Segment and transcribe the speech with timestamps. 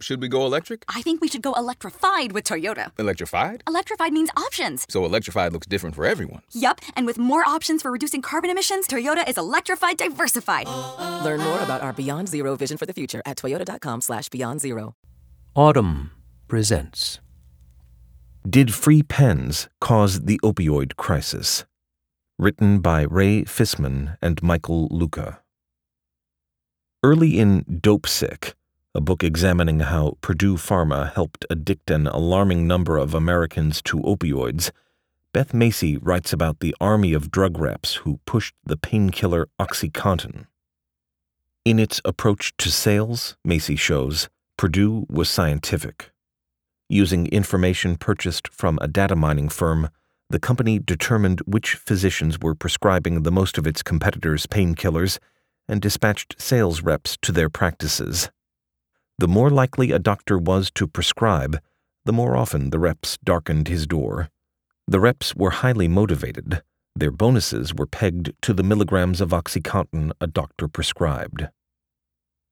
[0.00, 0.84] Should we go electric?
[0.88, 2.90] I think we should go electrified with Toyota.
[2.98, 3.62] Electrified?
[3.68, 4.86] Electrified means options.
[4.88, 6.40] So electrified looks different for everyone.
[6.52, 10.66] Yup, and with more options for reducing carbon emissions, Toyota is electrified diversified.
[11.22, 14.94] Learn more about our Beyond Zero vision for the future at toyota.com slash beyond zero.
[15.54, 16.10] Audm
[16.48, 17.20] presents.
[18.48, 21.66] Did Free Pens Cause the Opioid Crisis?
[22.38, 25.40] Written by Ray Fisman and Michael Luca.
[27.02, 28.54] Early in Dopesick,
[28.94, 34.72] a book examining how Purdue Pharma helped addict an alarming number of Americans to opioids,
[35.32, 40.46] Beth Macy writes about the army of drug reps who pushed the painkiller OxyContin.
[41.64, 46.10] In its approach to sales, Macy shows, Purdue was scientific.
[46.88, 49.90] Using information purchased from a data mining firm,
[50.28, 55.18] the company determined which physicians were prescribing the most of its competitors' painkillers
[55.68, 58.30] and dispatched sales reps to their practices.
[59.20, 61.60] The more likely a doctor was to prescribe,
[62.06, 64.30] the more often the reps darkened his door.
[64.88, 66.62] The reps were highly motivated.
[66.96, 71.48] Their bonuses were pegged to the milligrams of OxyContin a doctor prescribed.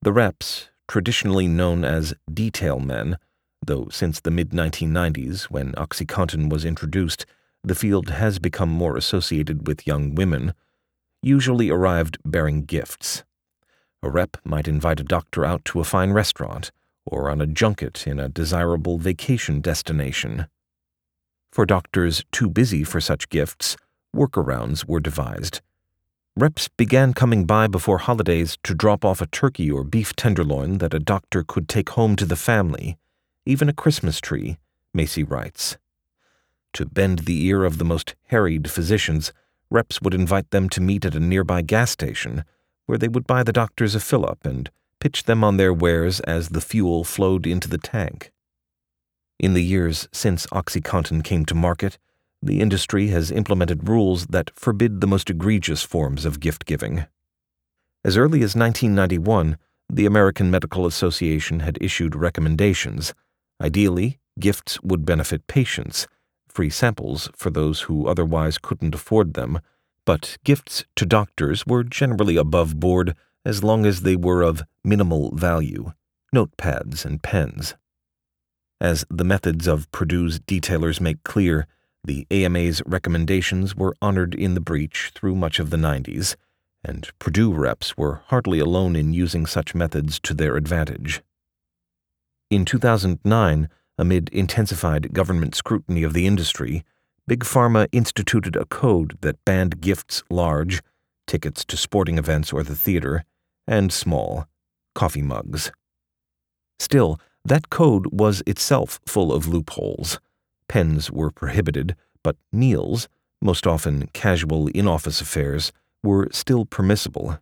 [0.03, 3.17] The reps, traditionally known as detail men,
[3.65, 7.25] though since the mid 1990s, when OxyContin was introduced,
[7.65, 10.53] the field has become more associated with young women,
[11.23, 13.25] usually arrived bearing gifts.
[14.03, 16.71] A rep might invite a doctor out to a fine restaurant
[17.05, 20.47] or on a junket in a desirable vacation destination.
[21.51, 23.77] For doctors too busy for such gifts,
[24.15, 25.61] workarounds were devised.
[26.37, 30.95] Reps began coming by before holidays to drop off a turkey or beef tenderloin that
[30.95, 32.97] a doctor could take home to the family,
[33.45, 34.59] even a Christmas tree,
[34.95, 35.79] Macy writes.
[36.75, 39.33] To bend the ear of the most harried physicians,
[39.71, 42.45] reps would invite them to meet at a nearby gas station,
[42.89, 46.21] where they would buy the doctors a fill up and pitch them on their wares
[46.21, 48.33] as the fuel flowed into the tank.
[49.39, 51.99] In the years since OxyContin came to market,
[52.43, 57.05] the industry has implemented rules that forbid the most egregious forms of gift giving.
[58.05, 59.59] As early as 1991,
[59.91, 63.13] the American Medical Association had issued recommendations.
[63.61, 66.07] Ideally, gifts would benefit patients
[66.49, 69.61] free samples for those who otherwise couldn't afford them,
[70.09, 73.15] but gifts to doctors were generally above board
[73.45, 75.93] as long as they were of minimal value
[76.35, 77.75] notepads and pens.
[78.81, 81.67] As the methods of Purdue's detailers make clear,
[82.03, 86.37] the AMA's recommendations were honored in the breach through much of the 90s,
[86.83, 91.21] and Purdue reps were hardly alone in using such methods to their advantage.
[92.49, 93.69] In 2009,
[94.01, 96.85] Amid intensified government scrutiny of the industry,
[97.29, 100.81] Big Pharma instituted a code that banned gifts large,
[101.27, 103.23] tickets to sporting events or the theater,
[103.67, 104.47] and small,
[104.95, 105.71] coffee mugs.
[106.79, 110.19] Still, that code was itself full of loopholes.
[110.69, 113.09] Pens were prohibited, but meals,
[113.43, 115.71] most often casual in office affairs,
[116.03, 117.39] were still permissible.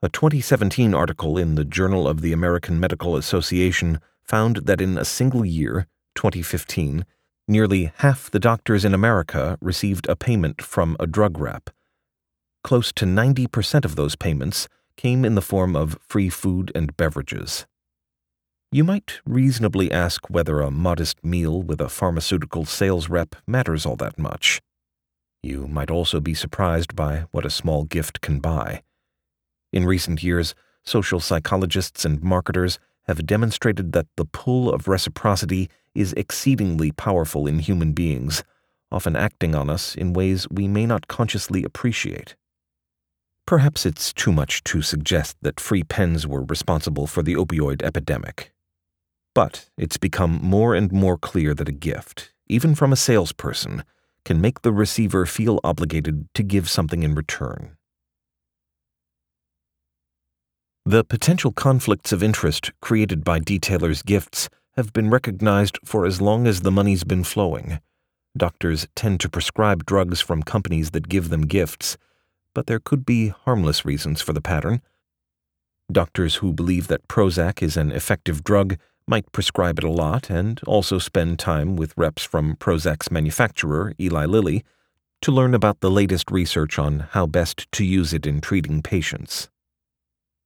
[0.00, 5.04] A 2017 article in the Journal of the American Medical Association found that in a
[5.04, 7.04] single year, 2015,
[7.48, 11.70] nearly half the doctors in America received a payment from a drug rep.
[12.64, 17.66] Close to 90% of those payments came in the form of free food and beverages.
[18.70, 23.96] You might reasonably ask whether a modest meal with a pharmaceutical sales rep matters all
[23.96, 24.62] that much.
[25.42, 28.82] You might also be surprised by what a small gift can buy.
[29.72, 30.54] In recent years,
[30.84, 37.58] social psychologists and marketers have demonstrated that the pull of reciprocity is exceedingly powerful in
[37.58, 38.44] human beings,
[38.90, 42.36] often acting on us in ways we may not consciously appreciate.
[43.46, 48.52] Perhaps it's too much to suggest that free pens were responsible for the opioid epidemic.
[49.34, 53.82] But it's become more and more clear that a gift, even from a salesperson,
[54.24, 57.76] can make the receiver feel obligated to give something in return.
[60.84, 66.48] The potential conflicts of interest created by detailers' gifts have been recognized for as long
[66.48, 67.78] as the money's been flowing.
[68.36, 71.96] Doctors tend to prescribe drugs from companies that give them gifts,
[72.52, 74.82] but there could be harmless reasons for the pattern.
[75.90, 78.76] Doctors who believe that Prozac is an effective drug
[79.06, 84.26] might prescribe it a lot and also spend time with reps from Prozac's manufacturer, Eli
[84.26, 84.64] Lilly,
[85.20, 89.48] to learn about the latest research on how best to use it in treating patients.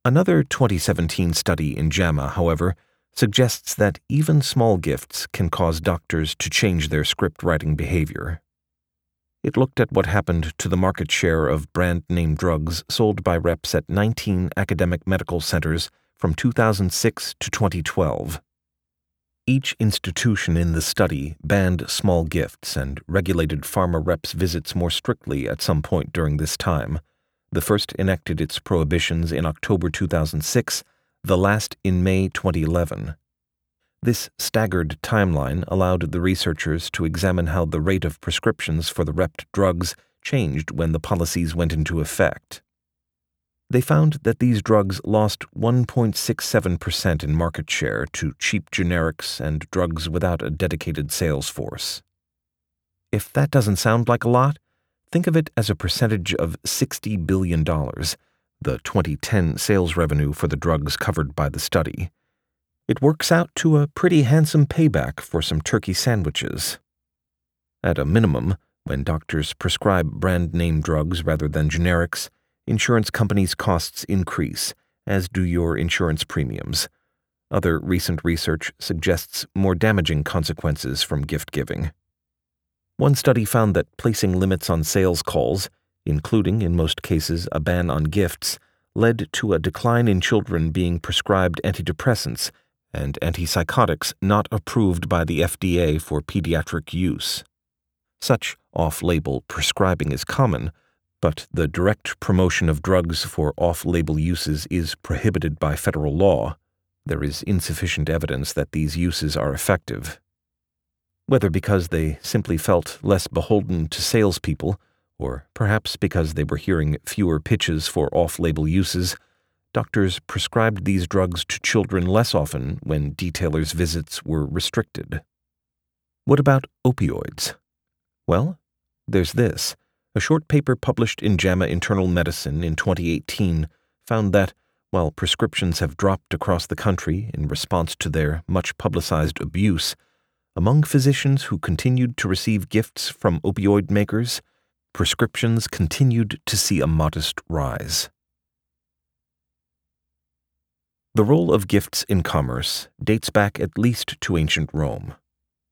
[0.06, 2.76] Another 2017 study in JAMA, however,
[3.12, 8.40] suggests that even small gifts can cause doctors to change their script writing behavior.
[9.42, 13.36] It looked at what happened to the market share of brand name drugs sold by
[13.36, 18.40] reps at 19 academic medical centers from 2006 to 2012.
[19.44, 25.48] Each institution in the study banned small gifts and regulated pharma reps' visits more strictly
[25.48, 27.00] at some point during this time.
[27.52, 30.84] The first enacted its prohibitions in October 2006,
[31.22, 33.14] the last in May 2011.
[34.02, 39.12] This staggered timeline allowed the researchers to examine how the rate of prescriptions for the
[39.12, 42.62] repped drugs changed when the policies went into effect.
[43.68, 50.08] They found that these drugs lost 1.67% in market share to cheap generics and drugs
[50.08, 52.02] without a dedicated sales force.
[53.10, 54.58] If that doesn't sound like a lot,
[55.16, 60.56] think of it as a percentage of $60 billion, the 2010 sales revenue for the
[60.56, 62.10] drugs covered by the study.
[62.86, 66.78] It works out to a pretty handsome payback for some turkey sandwiches.
[67.82, 72.28] At a minimum, when doctors prescribe brand name drugs rather than generics,
[72.66, 74.74] insurance companies' costs increase,
[75.06, 76.90] as do your insurance premiums.
[77.50, 81.90] Other recent research suggests more damaging consequences from gift giving.
[82.98, 85.68] One study found that placing limits on sales calls,
[86.06, 88.58] including in most cases a ban on gifts,
[88.94, 92.50] led to a decline in children being prescribed antidepressants
[92.94, 97.44] and antipsychotics not approved by the FDA for pediatric use.
[98.22, 100.72] Such off label prescribing is common,
[101.20, 106.56] but the direct promotion of drugs for off label uses is prohibited by federal law.
[107.04, 110.18] There is insufficient evidence that these uses are effective.
[111.28, 114.80] Whether because they simply felt less beholden to salespeople,
[115.18, 119.16] or perhaps because they were hearing fewer pitches for off label uses,
[119.74, 125.20] doctors prescribed these drugs to children less often when detailers' visits were restricted.
[126.26, 127.54] What about opioids?
[128.28, 128.58] Well,
[129.08, 129.74] there's this.
[130.14, 133.68] A short paper published in JAMA Internal Medicine in 2018
[134.06, 134.54] found that,
[134.90, 139.96] while prescriptions have dropped across the country in response to their much publicized abuse,
[140.56, 144.40] among physicians who continued to receive gifts from opioid makers,
[144.94, 148.08] prescriptions continued to see a modest rise.
[151.14, 155.14] The role of gifts in commerce dates back at least to ancient Rome.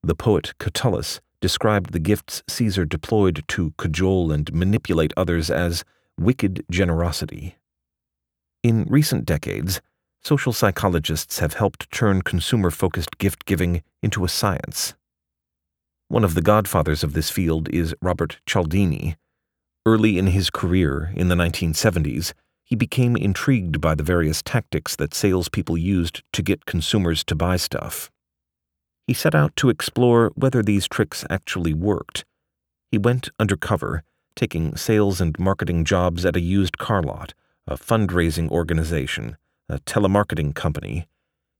[0.03, 5.85] The poet Catullus described the gifts Caesar deployed to cajole and manipulate others as
[6.19, 7.57] wicked generosity.
[8.63, 9.81] In recent decades,
[10.25, 14.95] social psychologists have helped turn consumer focused gift giving into a science.
[16.09, 19.17] One of the godfathers of this field is Robert Cialdini.
[19.85, 22.33] Early in his career in the 1970s,
[22.65, 27.59] he became intrigued by the various tactics that salespeople used to get consumers to buy
[27.59, 28.11] stuff.
[29.07, 32.25] He set out to explore whether these tricks actually worked.
[32.91, 34.03] He went undercover,
[34.35, 37.35] taking sales and marketing jobs at a used car lot,
[37.67, 39.37] a fundraising organization,
[39.69, 41.07] a telemarketing company.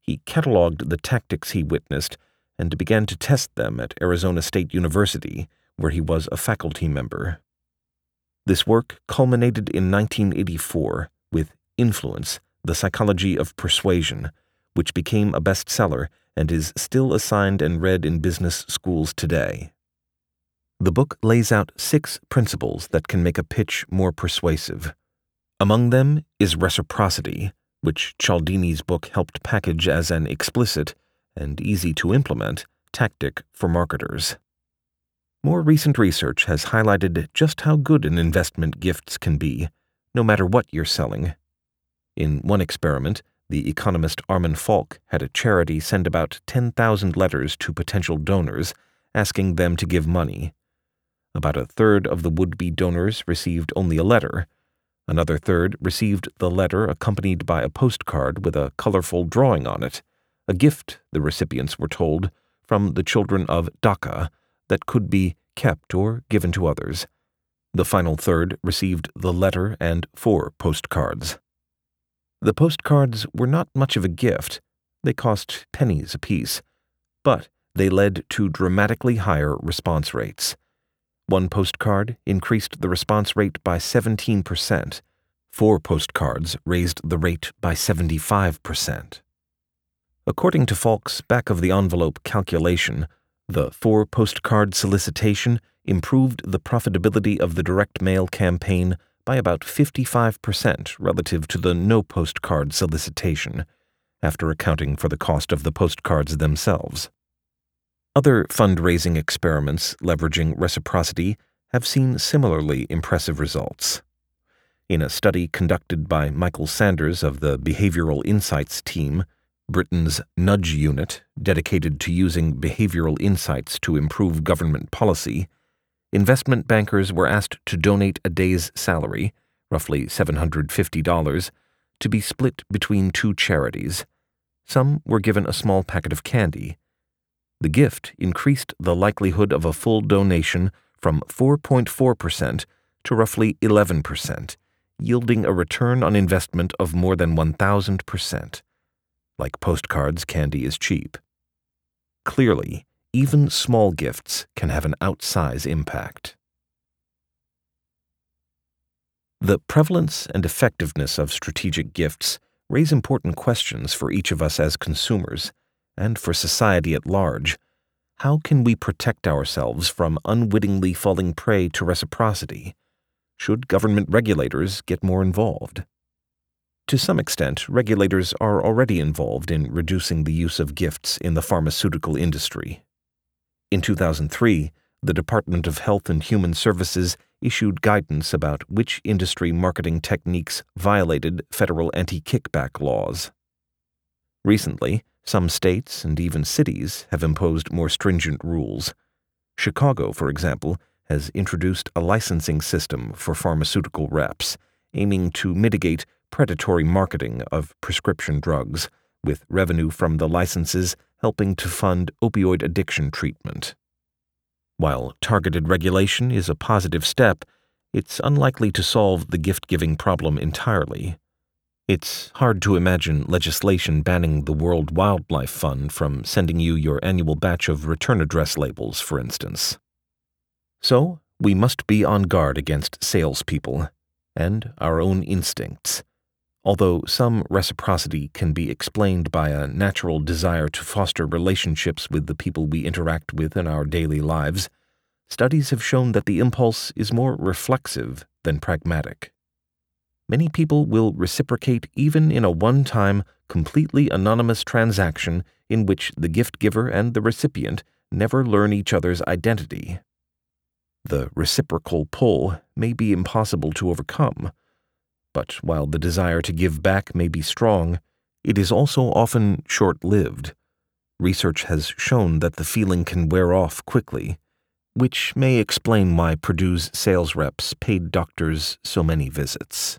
[0.01, 2.17] He cataloged the tactics he witnessed
[2.59, 7.41] and began to test them at Arizona State University, where he was a faculty member.
[8.47, 14.31] This work culminated in 1984 with Influence, The Psychology of Persuasion,
[14.75, 19.73] which became a bestseller and is still assigned and read in business schools today.
[20.81, 24.95] The book lays out six principles that can make a pitch more persuasive.
[25.59, 27.53] Among them is reciprocity,
[27.85, 30.95] which Cialdini's book helped package as an explicit
[31.37, 34.37] and easy to implement tactic for marketers.
[35.43, 39.69] More recent research has highlighted just how good an investment gifts can be,
[40.15, 41.35] no matter what you're selling.
[42.17, 47.75] In one experiment, the economist Armin Falk had a charity send about 10,000 letters to
[47.75, 48.73] potential donors
[49.15, 50.55] asking them to give money.
[51.35, 54.47] About a third of the would be donors received only a letter.
[55.07, 60.03] Another third received the letter accompanied by a postcard with a colorful drawing on it,
[60.47, 62.31] a gift, the recipients were told,
[62.67, 64.29] from the children of Dhaka
[64.69, 67.07] that could be kept or given to others.
[67.73, 71.39] The final third received the letter and four postcards.
[72.41, 74.61] The postcards were not much of a gift.
[75.03, 76.63] They cost pennies apiece,
[77.23, 80.57] but they led to dramatically higher response rates.
[81.27, 85.01] One postcard increased the response rate by 17%.
[85.51, 89.21] Four postcards raised the rate by 75%.
[90.27, 93.07] According to Falk's back of the envelope calculation,
[93.49, 100.97] the four postcard solicitation improved the profitability of the direct mail campaign by about 55%
[100.99, 103.65] relative to the no postcard solicitation,
[104.23, 107.11] after accounting for the cost of the postcards themselves.
[108.17, 111.37] Other fundraising experiments leveraging reciprocity
[111.73, 114.03] have seen similarly impressive results.
[114.89, 119.25] In a study conducted by Michael Sanders of the Behavioral Insights team,
[119.69, 125.49] Britain's Nudge Unit, dedicated to using behavioral insights to improve government policy,
[126.13, 129.35] investment bankers were asked to donate a day's salary,
[129.73, 131.51] roughly $750,
[131.99, 134.07] to be split between two charities.
[134.67, 136.77] Some were given a small packet of candy.
[137.65, 142.67] The gift increased the likelihood of a full donation from 4.4%
[143.05, 144.57] to roughly 11%,
[144.99, 148.61] yielding a return on investment of more than 1,000%.
[149.39, 151.17] Like postcards, candy is cheap.
[152.27, 156.37] Clearly, even small gifts can have an outsize impact.
[159.41, 164.77] The prevalence and effectiveness of strategic gifts raise important questions for each of us as
[164.77, 165.51] consumers
[165.97, 167.59] and for society at large.
[168.19, 172.75] How can we protect ourselves from unwittingly falling prey to reciprocity?
[173.37, 175.85] Should government regulators get more involved?
[176.89, 181.43] To some extent, regulators are already involved in reducing the use of gifts in the
[181.43, 182.85] pharmaceutical industry.
[183.71, 184.71] In 2003,
[185.03, 191.45] the Department of Health and Human Services issued guidance about which industry marketing techniques violated
[191.51, 193.31] federal anti kickback laws.
[194.45, 198.95] Recently, some states and even cities have imposed more stringent rules.
[199.57, 200.77] Chicago, for example,
[201.09, 204.57] has introduced a licensing system for pharmaceutical reps,
[204.95, 208.89] aiming to mitigate predatory marketing of prescription drugs,
[209.23, 213.75] with revenue from the licenses helping to fund opioid addiction treatment.
[214.77, 217.45] While targeted regulation is a positive step,
[217.93, 221.17] it's unlikely to solve the gift giving problem entirely.
[221.87, 227.35] It's hard to imagine legislation banning the World Wildlife Fund from sending you your annual
[227.35, 229.79] batch of return address labels, for instance.
[230.81, 233.91] So, we must be on guard against salespeople
[234.35, 236.03] and our own instincts.
[236.65, 242.35] Although some reciprocity can be explained by a natural desire to foster relationships with the
[242.35, 244.71] people we interact with in our daily lives,
[245.29, 249.34] studies have shown that the impulse is more reflexive than pragmatic.
[250.29, 256.29] Many people will reciprocate even in a one time, completely anonymous transaction in which the
[256.29, 259.99] gift giver and the recipient never learn each other's identity.
[261.05, 264.53] The reciprocal pull may be impossible to overcome
[265.35, 268.01] but while the desire to give back may be strong,
[268.43, 270.55] it is also often short lived.
[271.21, 274.39] Research has shown that the feeling can wear off quickly,
[274.95, 279.99] which may explain why Purdue's sales reps paid doctors so many visits.